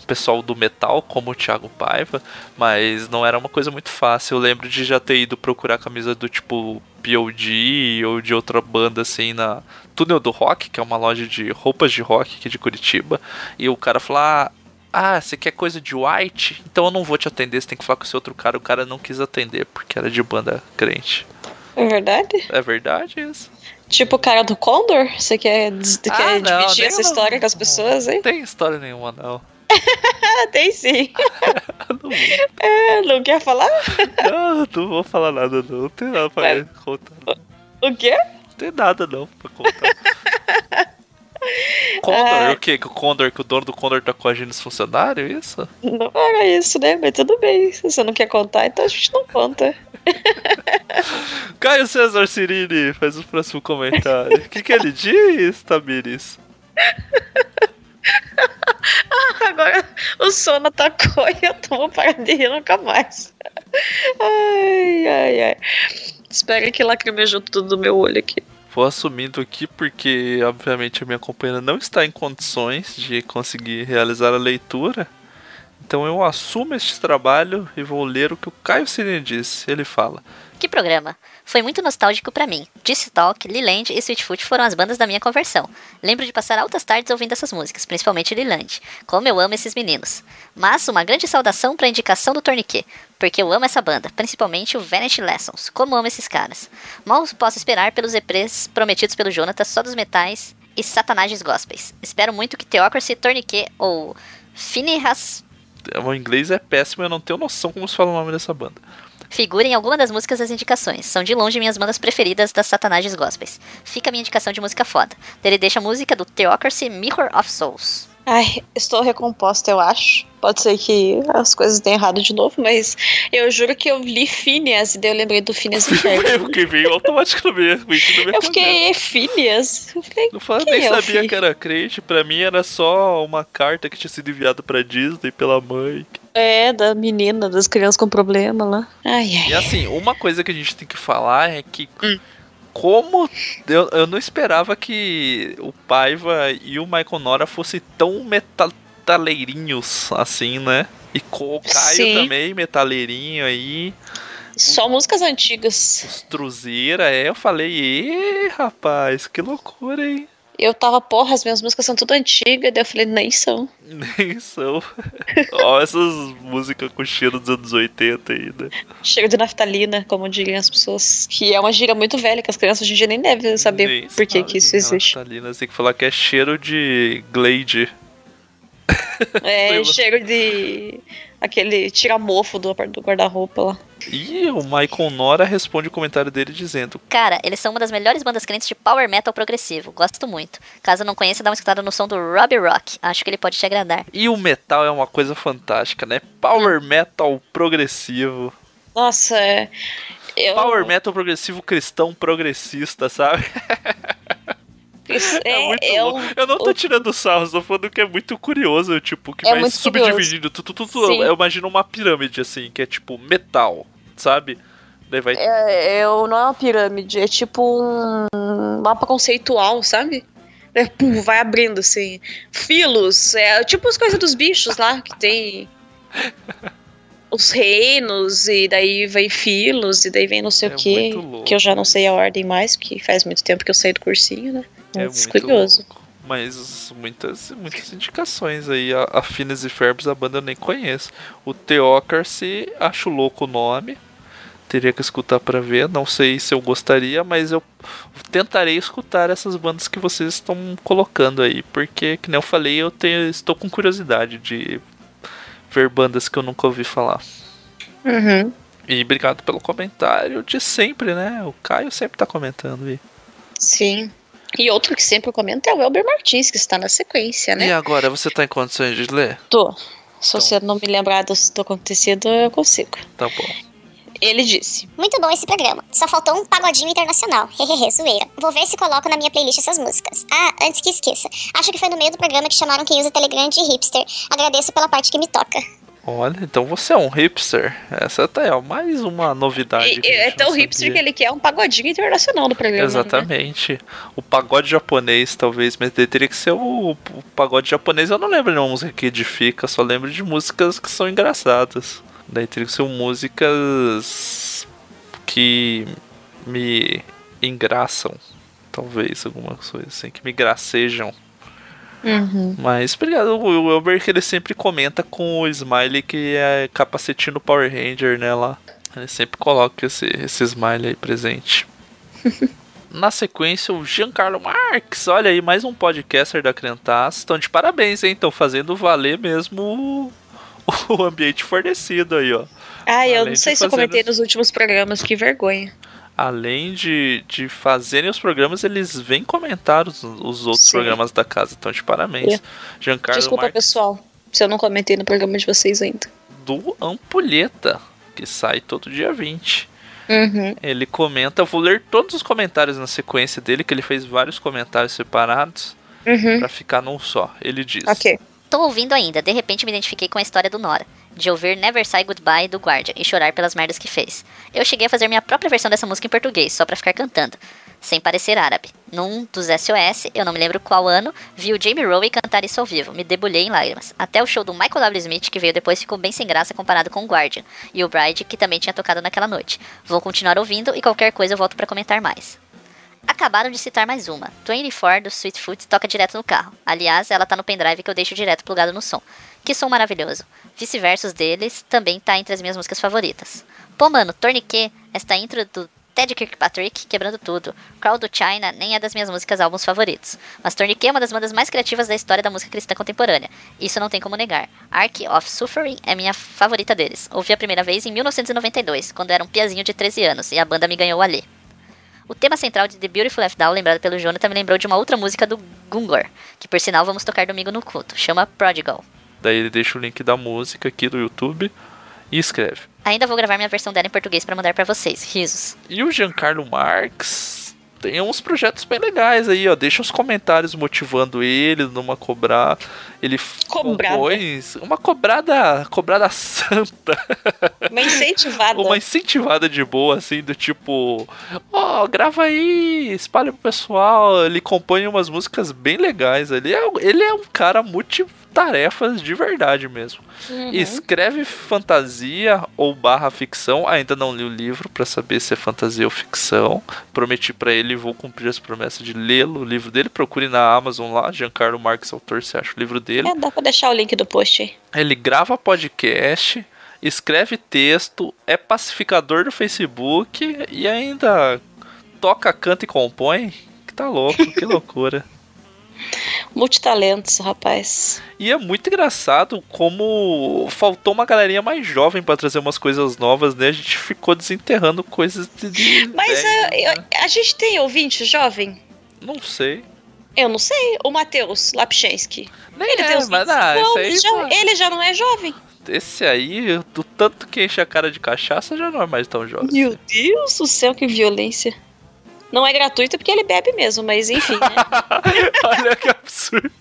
[0.05, 2.21] pessoal do metal como o Thiago Paiva,
[2.57, 4.35] mas não era uma coisa muito fácil.
[4.35, 9.01] Eu lembro de já ter ido procurar camisa do tipo POD ou de outra banda
[9.01, 9.61] assim na
[9.95, 13.19] Túnel do Rock, que é uma loja de roupas de rock aqui de Curitiba,
[13.57, 14.51] e o cara falar.
[14.97, 16.63] Ah, você quer coisa de white?
[16.71, 18.55] Então eu não vou te atender, você tem que falar com esse outro cara.
[18.57, 21.27] O cara não quis atender, porque era de banda crente.
[21.75, 22.45] É verdade?
[22.47, 23.51] É verdade isso?
[23.89, 25.09] Tipo o cara do Condor?
[25.19, 25.73] Você quer,
[26.09, 28.15] Ah, quer não, dividir essa não- história com as pessoas, hein?
[28.15, 29.41] Não tem história nenhuma, não.
[30.51, 31.11] Tem sim.
[32.03, 32.11] Não,
[32.59, 33.69] É, não quer falar?
[34.23, 35.83] não, não vou falar nada, não.
[35.83, 36.65] Não tem nada pra Vai.
[36.83, 37.37] contar.
[37.81, 38.11] O quê?
[38.15, 39.95] Não tem nada, não, pra contar.
[42.01, 42.51] Condor, Ah.
[42.53, 42.77] o quê?
[42.77, 45.67] Que o Condor, que o dono do Condor tá coagindo os funcionários, isso?
[45.83, 46.95] Não era isso, né?
[46.95, 47.71] Mas tudo bem.
[47.71, 49.75] Se você não quer contar, então a gente não conta.
[51.59, 54.37] Caio César Cirini faz o próximo comentário.
[54.37, 56.39] O que, que ele diz, Tamires?
[59.47, 59.87] Agora
[60.19, 63.33] o sono atacou e eu tô vou parar de rir nunca mais.
[64.19, 65.57] Ai, ai, ai.
[66.29, 68.43] Espera que lacrimejou tudo do meu olho aqui.
[68.73, 74.33] Vou assumindo aqui porque, obviamente, a minha companheira não está em condições de conseguir realizar
[74.33, 75.07] a leitura.
[75.85, 79.71] Então eu assumo este trabalho e vou ler o que o Caio Cirini disse.
[79.71, 80.21] Ele fala:
[80.57, 81.17] Que programa?
[81.43, 82.65] Foi muito nostálgico pra mim.
[82.83, 85.69] Disse Talk, Liland e Sweetfoot foram as bandas da minha conversão.
[86.01, 88.81] Lembro de passar altas tardes ouvindo essas músicas, principalmente Liland.
[89.05, 90.23] Como eu amo esses meninos.
[90.55, 92.85] Mas uma grande saudação pra indicação do Tourniquet,
[93.19, 95.69] porque eu amo essa banda, principalmente o Vanity Lessons.
[95.69, 96.69] Como amo esses caras.
[97.03, 101.93] Mal posso esperar pelos EPs prometidos pelo Jonathan só dos metais e satanagens gospels.
[102.01, 104.15] Espero muito que Theocracy, Tourniquet ou
[104.53, 105.43] Finneas
[106.03, 108.81] O inglês é péssimo, eu não tenho noção como se fala o nome dessa banda.
[109.29, 111.05] Figurem alguma das músicas das indicações.
[111.05, 113.59] São de longe minhas bandas preferidas das Satanages Gospels.
[113.83, 115.15] Fica a minha indicação de música foda.
[115.43, 118.14] Ele deixa a música do Theocracy Mirror of Souls.
[118.25, 120.25] Ai, estou recomposta, eu acho.
[120.41, 122.95] Pode ser que as coisas tenham errado de novo, mas
[123.31, 126.43] eu juro que eu li Phineas e daí eu lembrei do Phineas e Ferb.
[126.43, 127.85] o que veio automaticamente
[128.33, 129.95] Eu fiquei, Phineas?
[129.95, 133.43] Eu falei, Não fala, nem é sabia que era crente, pra mim era só uma
[133.43, 136.05] carta que tinha sido enviada pra Disney pela mãe.
[136.33, 138.87] É, da menina, das crianças com problema lá.
[139.03, 139.49] Ai, ai.
[139.49, 142.19] E assim, uma coisa que a gente tem que falar é que Hum.
[142.75, 143.29] Como
[143.69, 150.59] eu, eu não esperava que o Paiva e o Michael Nora fossem tão metaleirinhos assim,
[150.59, 150.85] né?
[151.13, 152.13] E com o Caio Sim.
[152.15, 153.93] também, metaleirinho aí.
[154.57, 156.05] Só músicas antigas.
[156.05, 160.27] Os Truzeira, é, eu falei, ê, rapaz, que loucura, hein?
[160.57, 163.67] Eu tava, porra, as minhas músicas são tudo antigas, daí eu falei, nem são.
[164.17, 164.81] Nem são.
[165.51, 168.69] Ó, essas músicas com cheiro dos anos 80 ainda.
[169.03, 171.27] Cheiro de naftalina, como diriam as pessoas.
[171.29, 173.87] Que é uma gíria muito velha, que as crianças hoje em dia nem devem saber
[173.87, 175.15] Nem por que, que isso que existe.
[175.15, 177.89] Naftalina, você tem que falar que é cheiro de Glade.
[179.43, 180.99] É, cheiro de.
[181.45, 183.77] Aquele tiramofo do, do guarda-roupa lá.
[184.11, 188.23] E o Michael Nora responde o comentário dele dizendo: Cara, eles são uma das melhores
[188.23, 189.91] bandas crentes de power metal progressivo.
[189.91, 190.59] Gosto muito.
[190.83, 192.97] Caso não conheça, dá uma escutada no som do Robbie Rock.
[193.01, 194.05] Acho que ele pode te agradar.
[194.11, 196.21] E o metal é uma coisa fantástica, né?
[196.41, 198.53] Power metal progressivo.
[198.93, 199.69] Nossa, é.
[200.37, 203.45] Eu, Power metal progressivo cristão progressista, sabe?
[205.09, 206.19] Isso É, é, muito eu, louco.
[206.35, 209.69] Eu não tô tirando sarro, tô falando que é muito curioso, tipo, que É vai
[209.69, 210.49] subdividindo.
[210.49, 214.57] Tu, tu, tu, tu- eu imagino uma pirâmide, assim, que é tipo metal, sabe?
[215.09, 215.35] Daí vai.
[215.37, 220.23] é, eu não é uma pirâmide, é tipo um mapa conceitual, sabe?
[220.73, 222.19] É, pum, vai abrindo assim.
[222.51, 225.69] Filos, é tipo as coisas dos bichos lá, que tem
[227.31, 231.11] os reinos, e daí vem filos, e daí vem não sei É o que.
[231.45, 233.93] Que eu já não sei a ordem mais, que faz muito tempo que eu saí
[233.93, 234.65] do cursinho, né?
[234.95, 235.85] É muito curioso.
[235.87, 236.05] louco.
[236.27, 238.93] Mas muitas, muitas indicações aí.
[238.93, 241.11] A, a e Ferbs, a banda eu nem conheço.
[241.45, 243.97] O Theocracy, acho louco o nome.
[244.67, 245.87] Teria que escutar para ver.
[245.87, 247.61] Não sei se eu gostaria, mas eu
[248.31, 251.61] tentarei escutar essas bandas que vocês estão colocando aí.
[251.61, 254.81] Porque, que nem eu falei, eu tenho, estou com curiosidade de
[255.69, 257.21] ver bandas que eu nunca ouvi falar.
[258.03, 258.51] Uhum.
[258.87, 261.43] E obrigado pelo comentário de sempre, né?
[261.43, 262.99] O Caio sempre tá comentando.
[263.59, 264.11] Sim.
[264.57, 267.67] E outro que sempre comenta é o Elber Martins, que está na sequência, né?
[267.67, 269.39] E agora, você tá em condições de ler?
[269.49, 269.71] Tô.
[270.21, 270.41] Se Então.
[270.41, 272.97] você não me lembrar do, do acontecido, eu consigo.
[273.17, 273.45] Tá bom.
[274.21, 275.83] Ele disse: Muito bom esse programa.
[275.91, 277.49] Só faltou um pagodinho internacional.
[277.59, 278.25] Hehehe, zoeira.
[278.39, 280.25] Vou ver se coloco na minha playlist essas músicas.
[280.31, 281.29] Ah, antes que esqueça.
[281.53, 284.05] Acho que foi no meio do programa que chamaram quem usa Telegram de hipster.
[284.31, 285.59] Agradeço pela parte que me toca.
[286.07, 287.75] Olha, então você é um hipster.
[287.89, 289.99] Essa tá ó, mais uma novidade.
[290.03, 290.93] E- é tão hipster sabia.
[290.93, 292.83] que ele quer um pagodinho internacional do programa.
[292.83, 292.85] né?
[292.85, 293.79] Exatamente.
[294.15, 298.11] O pagode japonês, talvez, mas daí teria que ser o, o pagode japonês.
[298.11, 302.03] Eu não lembro de uma música que edifica, só lembro de músicas que são engraçadas.
[302.27, 304.67] Daí teria que ser músicas
[305.25, 305.87] que
[306.45, 307.01] me
[307.41, 308.13] engraçam.
[308.71, 311.13] Talvez, alguma coisa assim, que me gracejam.
[312.05, 312.55] Uhum.
[312.59, 317.71] Mas obrigado, o Elber que ele sempre comenta com o Smiley que é capacetinho Power
[317.71, 318.57] Ranger, né, lá.
[318.95, 321.67] Ele sempre coloca esse, esse Smiley aí presente.
[322.91, 325.07] Na sequência, o Giancarlo Marques.
[325.09, 327.17] Olha aí, mais um podcaster da Crentaz.
[327.17, 328.13] Estão de parabéns, hein?
[328.13, 329.61] Estão fazendo valer mesmo
[330.67, 332.45] o, o ambiente fornecido aí, ó.
[332.85, 335.73] Ah, eu Além não sei se eu comentei os- nos últimos programas, que vergonha.
[336.17, 340.71] Além de, de fazerem os programas, eles vêm comentar os, os outros Sim.
[340.71, 341.55] programas da casa.
[341.59, 342.35] Então, de parabéns.
[342.35, 342.39] É.
[342.79, 343.65] Giancarlo Desculpa, Marques.
[343.65, 343.99] pessoal,
[344.31, 346.09] se eu não comentei no programa de vocês ainda.
[346.45, 347.81] do Ampulheta,
[348.15, 349.67] que sai todo dia 20.
[350.07, 350.55] Uhum.
[350.61, 354.39] Ele comenta, eu vou ler todos os comentários na sequência dele, que ele fez vários
[354.39, 355.75] comentários separados
[356.05, 356.37] Uhum.
[356.39, 357.33] pra ficar num só.
[357.41, 358.19] Ele diz: Ok.
[358.47, 361.85] Tô ouvindo ainda, de repente me identifiquei com a história do Nora, de ouvir Never
[361.85, 364.25] Say Goodbye do Guardian e chorar pelas merdas que fez.
[364.53, 367.37] Eu cheguei a fazer minha própria versão dessa música em português, só pra ficar cantando,
[367.79, 368.69] sem parecer árabe.
[368.91, 372.59] Num dos SOS, eu não me lembro qual ano, vi o Jamie Rowe cantar isso
[372.59, 373.93] ao vivo, me debulhei em lágrimas.
[373.97, 374.97] Até o show do Michael W.
[374.99, 378.23] Smith, que veio depois, ficou bem sem graça comparado com o Guardian, e o Bride,
[378.23, 379.59] que também tinha tocado naquela noite.
[379.85, 382.37] Vou continuar ouvindo e qualquer coisa eu volto pra comentar mais.
[383.07, 384.31] Acabaram de citar mais uma.
[384.47, 386.51] 24 do Sweetfoot toca direto no carro.
[386.65, 389.01] Aliás, ela tá no pendrive que eu deixo direto plugado no som.
[389.45, 390.25] Que som maravilhoso.
[390.57, 393.45] Vice-versos deles também tá entre as minhas músicas favoritas.
[393.77, 397.53] Pô, mano, Tourniquet, esta intro do Ted Kirkpatrick quebrando tudo.
[397.79, 400.17] Crawl do China nem é das minhas músicas álbuns favoritos.
[400.43, 403.29] Mas Tourniquet é uma das bandas mais criativas da história da música cristã contemporânea.
[403.59, 404.49] Isso não tem como negar.
[404.71, 407.07] Ark of Suffering é minha favorita deles.
[407.13, 410.43] Ouvi a primeira vez em 1992, quando era um piazinho de 13 anos, e a
[410.43, 411.23] banda me ganhou ali.
[412.07, 414.75] O tema central de The Beautiful Left Down, lembrado pelo Jonathan, me lembrou de uma
[414.75, 415.37] outra música do
[415.69, 416.05] Gungor,
[416.39, 418.83] que por sinal vamos tocar domingo no culto, chama Prodigal.
[419.25, 421.51] Daí ele deixa o link da música aqui do YouTube
[422.11, 422.61] e escreve.
[422.83, 425.01] Ainda vou gravar minha versão dela em português pra mandar pra vocês.
[425.11, 425.57] Risos.
[425.67, 429.55] E o Giancarlo Marx tem uns projetos bem legais aí, ó.
[429.55, 432.55] Deixa os comentários motivando ele numa cobrar.
[433.01, 433.97] Ele Cobrada.
[434.61, 436.95] uma cobrada, cobrada santa.
[437.71, 438.61] Uma incentivada.
[438.61, 441.07] uma incentivada de boa, assim, do tipo,
[441.51, 444.25] ó, grava aí, espalha pro pessoal.
[444.25, 446.31] Ele compõe umas músicas bem legais.
[446.31, 447.61] Ele é, ele é um cara
[448.35, 450.01] multitarefas de verdade mesmo.
[450.29, 450.51] Uhum.
[450.51, 453.67] Escreve fantasia ou barra ficção.
[453.67, 456.61] Ainda não li o livro pra saber se é fantasia ou ficção.
[456.93, 459.89] Prometi pra ele, vou cumprir as promessas de lê-lo, o livro dele.
[459.89, 463.07] Procure na Amazon lá, Giancarlo Marques, autor, você acha o livro dele.
[463.07, 464.53] É, dá pra deixar o link do post aí.
[464.75, 466.45] Ele grava podcast,
[466.81, 471.39] escreve texto, é pacificador do Facebook e ainda
[472.01, 473.33] toca, canta e compõe.
[473.65, 475.03] Que tá louco, que loucura.
[476.35, 478.01] Multitalentos, rapaz.
[478.19, 483.33] E é muito engraçado como faltou uma galerinha mais jovem pra trazer umas coisas novas,
[483.33, 483.47] né?
[483.47, 485.49] A gente ficou desenterrando coisas de.
[485.49, 486.73] de Mas velhos, é, né?
[486.77, 488.61] eu- a gente tem ouvinte jovem?
[489.01, 489.63] Não sei.
[490.17, 490.77] Eu não sei.
[490.83, 492.29] O Matheus Lapchensky.
[492.57, 494.69] Nem Ele é, tem uns mas 25 ah, esse anos, aí, já- pô, ele já
[494.69, 495.33] não é jovem.
[495.67, 499.27] esse aí, do tanto que enche a cara de cachaça, já não é mais tão
[499.27, 499.49] jovem.
[499.51, 501.53] Meu Deus do céu, que violência.
[502.35, 504.55] Não é gratuito porque ele bebe mesmo, mas enfim, né?
[505.45, 506.51] Olha que absurdo.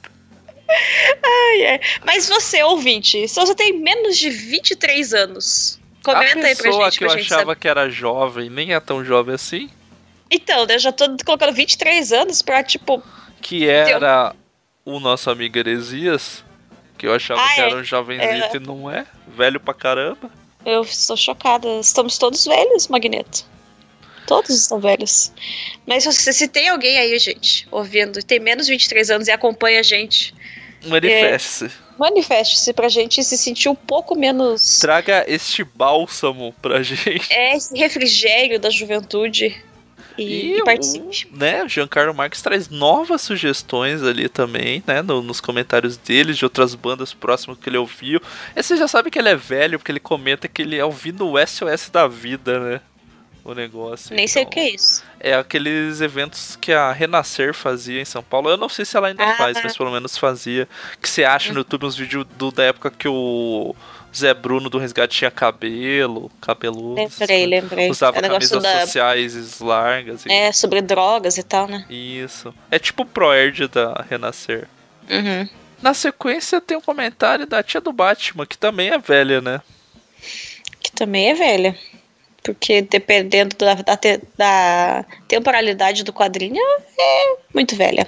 [1.22, 1.80] Ai, é.
[2.04, 6.84] Mas você, ouvinte, se você tem menos de 23 anos, comenta a aí pra pessoa
[6.84, 7.56] gente, que pra eu gente achava saber.
[7.60, 9.68] que era jovem nem é tão jovem assim,
[10.30, 13.02] Então, eu já tô colocando 23 anos pra, tipo,
[13.42, 14.32] que era
[14.84, 16.44] o nosso amigo Heresias,
[16.96, 17.64] que eu achava Ah, que é.
[17.64, 20.30] era um jovenzito e não é, velho pra caramba.
[20.64, 21.68] eu estou chocada.
[21.80, 23.44] Estamos todos velhos, Magneto.
[24.26, 25.32] Todos estão velhos.
[25.86, 29.80] Mas se, se tem alguém aí, gente, ouvindo, tem menos de 23 anos e acompanha
[29.80, 30.34] a gente,
[30.86, 31.70] Manifeste-se.
[31.98, 34.78] Manifeste-se pra gente se sentir um pouco menos.
[34.80, 37.32] Traga este bálsamo pra gente.
[37.32, 39.64] É, esse refrigério da juventude.
[40.16, 41.28] E, e participe.
[41.32, 45.02] O, né, Giancarlo Marques traz novas sugestões ali também, né?
[45.02, 48.20] No, nos comentários dele, de outras bandas próximas que ele ouviu.
[48.54, 51.26] E você já sabe que ele é velho, porque ele comenta que ele é ouvindo
[51.28, 52.80] o SOS da vida, né?
[53.44, 54.14] O negócio.
[54.14, 55.04] Nem então, sei o que é isso.
[55.20, 58.48] É aqueles eventos que a Renascer fazia em São Paulo.
[58.48, 60.66] Eu não sei se ela ainda ah, faz, mas pelo menos fazia.
[61.00, 63.76] Que você acha no YouTube uns vídeos do, da época que o
[64.16, 66.94] Zé Bruno do Resgate tinha cabelo, cabeludo.
[66.94, 67.90] Lembrei, lembrei.
[67.90, 68.80] Usava é camisas da...
[68.80, 70.24] sociais largas.
[70.24, 70.32] E...
[70.32, 71.84] É, sobre drogas e tal, né?
[71.90, 72.54] Isso.
[72.70, 74.66] É tipo o Proerd da Renascer.
[75.10, 75.46] Uhum.
[75.82, 79.60] Na sequência tem um comentário da tia do Batman, que também é velha, né?
[80.80, 81.78] Que também é velha.
[82.44, 83.98] Porque dependendo da, da,
[84.36, 86.62] da temporalidade do quadrinho,
[86.98, 88.06] é muito velha.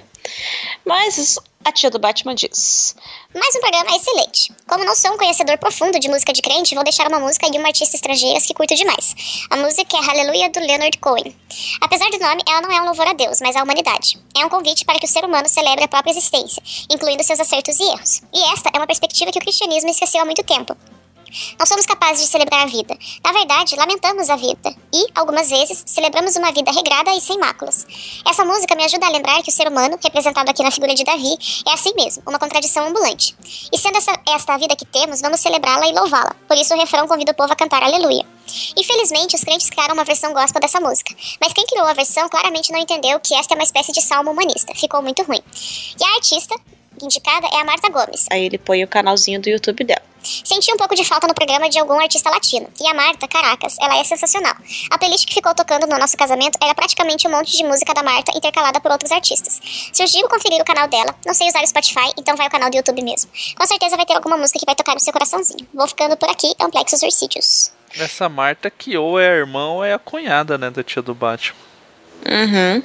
[0.85, 2.94] Mas a tia do Batman diz:
[3.35, 4.53] Mais um programa excelente.
[4.68, 7.59] Como não sou um conhecedor profundo de música de crente, vou deixar uma música de
[7.59, 9.14] uma artista estrangeira que curto demais.
[9.51, 11.35] A música é Hallelujah do Leonard Cohen.
[11.81, 14.18] Apesar do nome, ela não é um louvor a Deus, mas à humanidade.
[14.37, 17.81] É um convite para que o ser humano celebre a própria existência, incluindo seus acertos
[17.81, 18.22] e erros.
[18.33, 20.77] E esta é uma perspectiva que o cristianismo esqueceu há muito tempo.
[21.59, 22.97] Não somos capazes de celebrar a vida.
[23.25, 24.75] Na verdade, lamentamos a vida.
[24.93, 27.87] E, algumas vezes, celebramos uma vida regrada e sem máculas.
[28.27, 31.05] Essa música me ajuda a lembrar que o ser humano, representado aqui na figura de
[31.05, 31.37] Davi,
[31.67, 33.37] é assim mesmo, uma contradição ambulante.
[33.73, 36.35] E sendo essa, esta a vida que temos, vamos celebrá-la e louvá-la.
[36.49, 38.25] Por isso o refrão convida o povo a cantar aleluia.
[38.77, 42.73] Infelizmente, os crentes criaram uma versão gospel dessa música, mas quem criou a versão claramente
[42.73, 44.73] não entendeu que esta é uma espécie de salmo humanista.
[44.75, 45.43] Ficou muito ruim.
[45.99, 46.55] E a artista,
[47.03, 48.27] indicada é a Marta Gomes.
[48.31, 50.03] Aí ele põe o canalzinho do YouTube dela.
[50.45, 52.69] Senti um pouco de falta no programa de algum artista latino.
[52.81, 54.55] E a Marta, caracas, ela é sensacional.
[54.91, 58.03] A playlist que ficou tocando no nosso casamento era praticamente um monte de música da
[58.03, 59.61] Marta intercalada por outros artistas.
[59.93, 62.77] Surgiu conferir o canal dela, não sei usar o Spotify, então vai ao canal do
[62.77, 63.31] YouTube mesmo.
[63.57, 65.67] Com certeza vai ter alguma música que vai tocar no seu coraçãozinho.
[65.73, 67.73] Vou ficando por aqui, Amplexos Ursídeos.
[67.97, 71.15] Essa Marta que ou é a irmã ou é a cunhada, né, da tia do
[71.15, 71.57] Batman.
[72.29, 72.83] Uhum.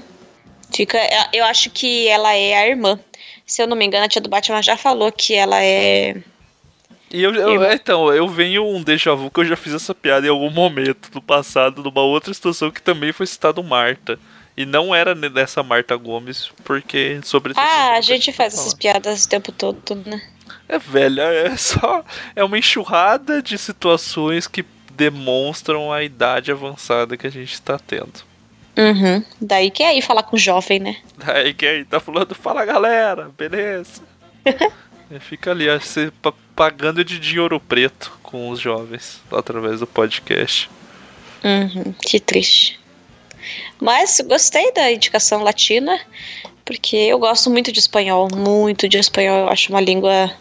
[0.74, 0.98] Fica,
[1.34, 3.00] eu acho que ela é a irmã.
[3.52, 6.16] Se eu não me engano, a tia do Batman já falou que ela é.
[7.12, 10.26] E eu, eu então, eu venho um déjà vu que eu já fiz essa piada
[10.26, 14.18] em algum momento do passado, numa outra situação que também foi citado Marta.
[14.56, 19.30] E não era nessa Marta Gomes, porque sobre Ah, a gente faz essas piadas o
[19.30, 20.22] tempo todo, né?
[20.70, 22.06] É velha, é só.
[22.34, 28.31] É uma enxurrada de situações que demonstram a idade avançada que a gente está tendo.
[28.78, 29.24] Uhum.
[29.40, 30.98] Daí que é ir falar com o jovem, né?
[31.18, 34.02] Daí que é ir, tá falando, fala galera, beleza.
[35.20, 36.12] Fica ali, você
[36.56, 40.70] pagando de dinheiro preto com os jovens através do podcast.
[41.44, 42.80] Uhum, que triste.
[43.80, 46.00] Mas gostei da indicação latina,
[46.64, 49.40] porque eu gosto muito de espanhol, muito de espanhol.
[49.40, 50.32] Eu acho uma língua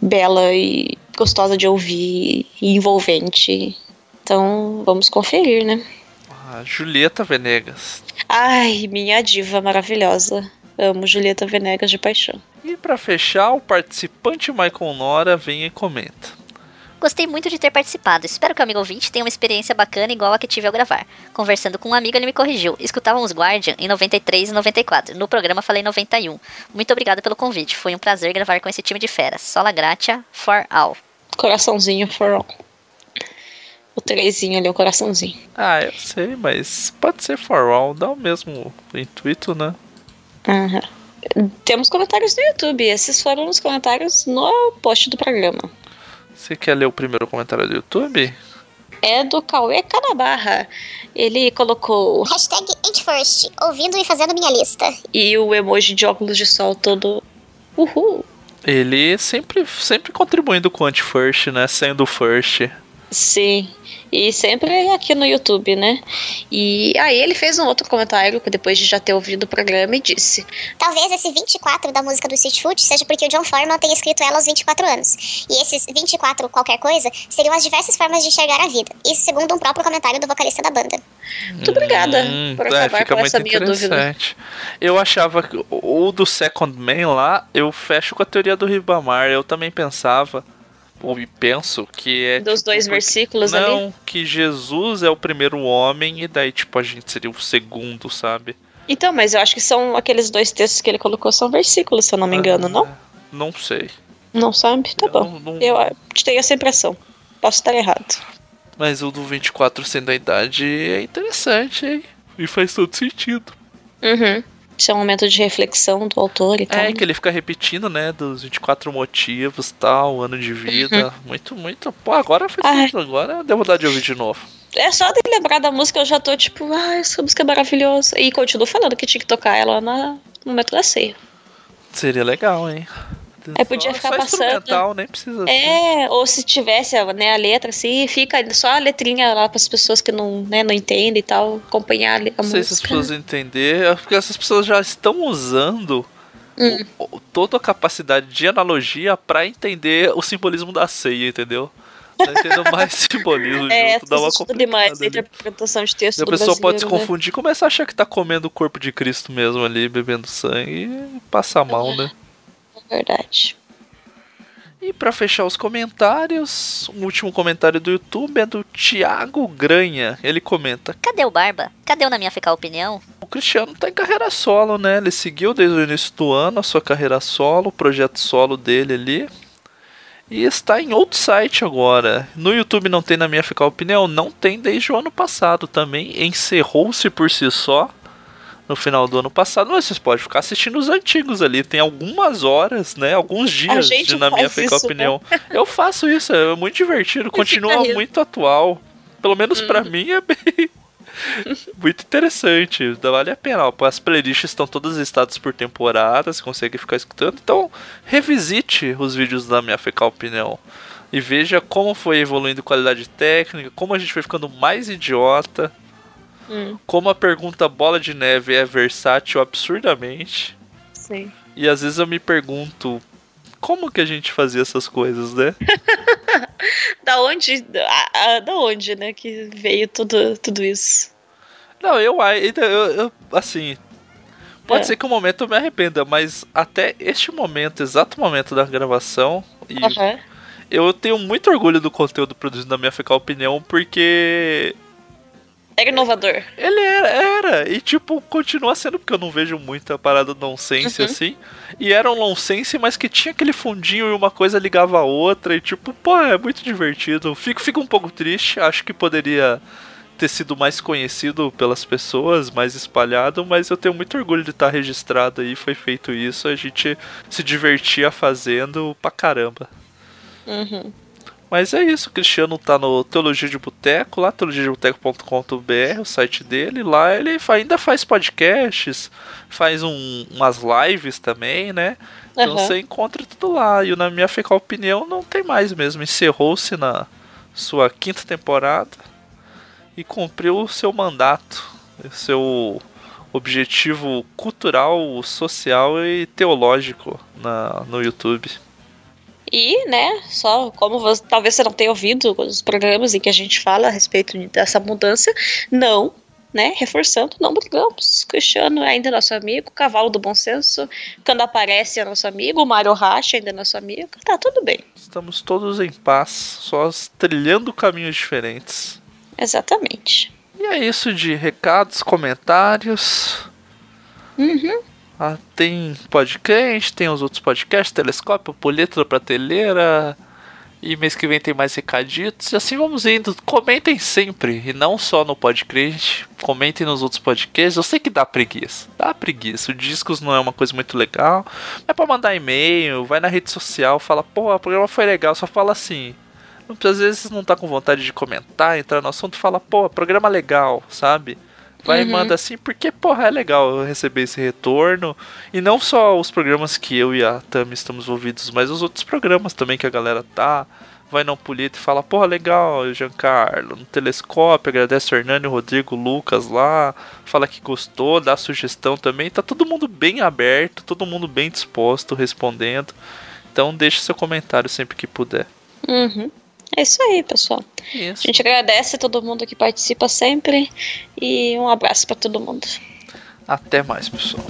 [0.00, 3.76] bela e gostosa de ouvir e envolvente.
[4.22, 5.84] Então vamos conferir, né?
[6.48, 8.04] A Julieta Venegas.
[8.28, 10.48] Ai, minha diva maravilhosa.
[10.78, 12.40] Amo Julieta Venegas de paixão.
[12.62, 16.28] E para fechar, o participante Michael Nora vem e comenta.
[17.00, 18.26] Gostei muito de ter participado.
[18.26, 21.04] Espero que o amigo ouvinte tenha uma experiência bacana igual a que tive ao gravar.
[21.34, 22.76] Conversando com um amigo, ele me corrigiu.
[22.78, 25.18] Escutávamos Guardian em 93 e 94.
[25.18, 26.38] No programa falei 91.
[26.72, 27.76] Muito obrigado pelo convite.
[27.76, 29.42] Foi um prazer gravar com esse time de feras.
[29.42, 30.96] Sola gratia for all.
[31.36, 32.65] Coraçãozinho for all
[33.96, 35.36] o trezinho ali, o coraçãozinho.
[35.54, 39.74] Ah, eu sei, mas pode ser for all, dá o mesmo intuito, né?
[40.46, 41.50] Uhum.
[41.64, 45.70] Temos comentários no YouTube, esses foram os comentários no post do programa.
[46.34, 48.32] Você quer ler o primeiro comentário do YouTube?
[49.02, 50.68] É do Cauê Canabarra.
[51.14, 52.22] Ele colocou.
[52.24, 52.66] Hashtag
[53.02, 54.92] First, ouvindo e fazendo minha lista.
[55.12, 57.22] E o emoji de óculos de sol todo.
[57.76, 58.24] Uhul!
[58.64, 61.66] Ele sempre, sempre contribuindo com o Anti-First, né?
[61.66, 62.68] Sendo o First.
[63.10, 63.68] Sim.
[64.10, 66.00] E sempre aqui no YouTube, né?
[66.50, 70.00] E aí ele fez um outro comentário depois de já ter ouvido o programa e
[70.00, 70.46] disse:
[70.78, 74.22] Talvez esse 24 da música do Street Food seja porque o John Foreman tenha escrito
[74.22, 75.46] ela aos 24 anos.
[75.50, 78.90] E esses 24 qualquer coisa seriam as diversas formas de enxergar a vida.
[79.04, 80.98] Isso segundo um próprio comentário do vocalista da banda.
[81.52, 84.16] Muito obrigada hum, por é, acabar com essa minha dúvida.
[84.80, 89.28] Eu achava que o do Second Man lá, eu fecho com a teoria do Ribamar.
[89.28, 90.44] Eu também pensava
[91.02, 92.40] ou penso que é.
[92.40, 93.68] Dos tipo, dois versículos não, ali?
[93.68, 98.10] Não, que Jesus é o primeiro homem e daí, tipo, a gente seria o segundo,
[98.10, 98.56] sabe?
[98.88, 102.14] Então, mas eu acho que são aqueles dois textos que ele colocou, são versículos, se
[102.14, 102.88] eu não me engano, ah, não?
[103.32, 103.90] Não sei.
[104.32, 104.94] Não sabe?
[104.94, 105.24] Tá eu bom.
[105.24, 105.60] Não, não...
[105.60, 105.76] Eu
[106.24, 106.96] tenho essa impressão.
[107.40, 108.16] Posso estar errado.
[108.78, 112.04] Mas o do 24 sendo a idade é interessante, hein?
[112.38, 113.52] E faz todo sentido.
[114.02, 114.42] Uhum.
[114.78, 116.78] Isso é um momento de reflexão do autor e tal.
[116.78, 121.12] É, que ele fica repetindo, né, dos 24 motivos tal, ano de vida.
[121.24, 121.92] Muito, muito.
[121.92, 122.88] Pô, agora foi Ai.
[122.88, 124.38] tudo, agora deu vontade de ouvir de novo.
[124.74, 128.20] É só de lembrar da música, eu já tô tipo, ah, essa música é maravilhosa.
[128.20, 130.08] E continuo falando que tinha que tocar ela na,
[130.44, 131.16] no momento da ceia.
[131.92, 132.86] Seria legal, hein?
[133.58, 134.94] Aí podia Só- ficar só passando.
[134.94, 135.44] nem precisa.
[135.48, 139.68] É, ou se tivesse né, a letra assim, fica só a letrinha lá para as
[139.68, 142.88] pessoas que não, né, não entendem e tal, acompanhar a Não sei se as música.
[142.88, 146.04] pessoas entenderem, é porque essas pessoas já estão usando
[146.58, 146.78] Hum.
[146.98, 151.70] o- toda a capacidade de analogia pra entender o simbolismo da ceia, entendeu?
[152.16, 156.22] Tá entendendo mais simbolismo É, junto, dá uma tudo demais, complicada a interpretação de texto
[156.22, 156.90] a pessoa pode se né?
[156.90, 160.26] confundir e começar a achar que tá comendo o corpo de Cristo mesmo ali, bebendo
[160.26, 162.10] sangue e passar mal, né?
[162.88, 163.56] Verdade.
[164.80, 170.18] E pra fechar os comentários, um último comentário do YouTube é do Thiago Granha.
[170.22, 171.72] Ele comenta: Cadê o Barba?
[171.84, 173.00] Cadê o Na Minha Fecal Opinião?
[173.20, 174.98] O Cristiano tá em carreira solo, né?
[174.98, 178.94] Ele seguiu desde o início do ano a sua carreira solo, o projeto solo dele
[178.94, 179.28] ali.
[180.30, 182.28] E está em outro site agora.
[182.36, 186.22] No YouTube não tem na minha ficar opinião, não tem desde o ano passado também.
[186.24, 187.88] Encerrou-se por si só
[188.68, 191.62] no final do ano passado, mas vocês podem ficar assistindo os antigos ali.
[191.62, 193.14] Tem algumas horas, né?
[193.14, 194.92] Alguns dias de na minha ficar isso, né?
[195.08, 195.22] opinião.
[195.50, 198.80] Eu faço isso, é muito divertido, continua muito atual.
[199.22, 199.90] Pelo menos pra Uhum.
[199.90, 200.68] mim é bem
[201.80, 203.62] muito interessante, vale a pena.
[203.82, 207.38] As playlists estão todas listadas por temporada, você consegue ficar escutando.
[207.42, 207.70] Então,
[208.04, 210.58] revisite os vídeos da minha fecal opinião
[211.12, 215.72] e veja como foi evoluindo qualidade técnica, como a gente foi ficando mais idiota,
[216.48, 220.56] Hum, como a pergunta bola de neve é versátil absurdamente.
[220.92, 221.30] sim.
[221.56, 223.00] E às vezes eu me pergunto
[223.60, 225.54] como que a gente fazia essas coisas, né?
[227.02, 231.10] Da onde, da, da onde, né, que veio tudo, tudo isso?
[231.82, 233.76] Não, eu, ai- eu, eu assim,
[234.66, 234.86] pode É.
[234.88, 239.44] ser que um momento eu me arrependa, mas até este momento, exato momento da gravação,
[239.68, 240.18] e Aham.
[240.70, 244.74] eu tenho muito orgulho do conteúdo produzido na minha fecal opinião, porque
[245.78, 246.42] Era inovador.
[246.56, 251.06] ele era, era, e tipo, continua sendo, porque eu não vejo muita parada nonsense Uhum.
[251.06, 251.36] assim,
[251.78, 255.54] e era um nonsense, mas que tinha aquele fundinho e uma coisa ligava a outra,
[255.54, 257.34] e tipo, pô, é muito divertido.
[257.34, 259.60] Fico, fico um pouco triste, acho que poderia
[260.16, 264.70] ter sido mais conhecido pelas pessoas, mais espalhado, mas eu tenho muito orgulho de estar
[264.70, 266.96] registrado aí, foi feito isso, a gente
[267.28, 269.68] se divertia fazendo pra caramba.
[270.46, 270.90] Uhum.
[271.48, 276.82] Mas é isso, o Cristiano tá no Teologia de Boteco, lá teologiadeboteco.com.br, o site dele.
[276.82, 279.10] Lá ele ainda faz podcasts,
[279.48, 281.96] faz um- umas lives também, né?
[282.32, 282.56] Então Aham.
[282.58, 283.84] você encontra tudo lá.
[283.84, 286.02] E o na minha fecal opinião não tem mais mesmo.
[286.02, 287.06] Encerrou-se na
[287.54, 288.90] sua quinta temporada
[289.96, 291.64] e cumpriu o seu mandato,
[292.04, 292.82] o seu
[293.32, 298.50] objetivo cultural, social e teológico na, no YouTube.
[299.52, 303.32] E, né, só como você, talvez você não tenha ouvido os programas em que a
[303.32, 305.32] gente fala a respeito dessa mudança,
[305.70, 306.12] não,
[306.52, 308.24] né, reforçando, não brigamos.
[308.24, 310.88] Cristiano é ainda nosso amigo, Cavalo do Bom Senso,
[311.24, 314.80] quando aparece é nosso amigo, o Mário Racha ainda é nosso amigo, tá tudo bem.
[314.94, 319.00] Estamos todos em paz, só trilhando caminhos diferentes.
[319.38, 320.32] Exatamente.
[320.58, 323.44] E é isso de recados, comentários.
[324.38, 324.80] Uhum.
[325.18, 330.16] Ah, tem podcast, tem os outros podcasts, Telescópio, Poleta da Prateleira.
[330.82, 332.52] E mês que vem tem mais recaditos.
[332.52, 333.34] E assim vamos indo.
[333.46, 334.62] Comentem sempre.
[334.64, 336.28] E não só no podcast.
[336.42, 337.76] Comentem nos outros podcasts.
[337.76, 338.86] Eu sei que dá preguiça.
[338.96, 339.72] Dá preguiça.
[339.72, 341.46] O discos não é uma coisa muito legal.
[341.88, 345.34] É pra mandar e-mail, vai na rede social, fala, pô, o programa foi legal.
[345.34, 346.14] Só fala assim.
[346.84, 350.82] Às vezes não tá com vontade de comentar, entrar no assunto, fala, pô, programa legal,
[350.88, 351.38] sabe?
[351.86, 352.10] Vai e Uhum.
[352.10, 355.16] manda assim, porque, porra, é legal eu receber esse retorno.
[355.52, 359.04] E não só os programas que eu e a Tami estamos envolvidos, mas os outros
[359.04, 360.66] programas também que a galera tá.
[361.08, 365.94] Vai não polita e fala, porra, legal, Giancarlo, no telescópio, agradece o Hernani, o Rodrigo,
[365.94, 366.92] o Lucas lá,
[367.24, 369.30] fala que gostou, dá sugestão também.
[369.30, 372.92] Tá todo mundo bem aberto, todo mundo bem disposto, respondendo.
[373.52, 375.46] Então deixe seu comentário sempre que puder.
[375.86, 376.28] Uhum.
[376.74, 377.62] É isso aí, pessoal.
[377.94, 378.22] Isso.
[378.24, 380.70] A gente agradece a todo mundo que participa sempre
[381.20, 382.66] e um abraço pra todo mundo.
[383.46, 384.44] Até mais, pessoal.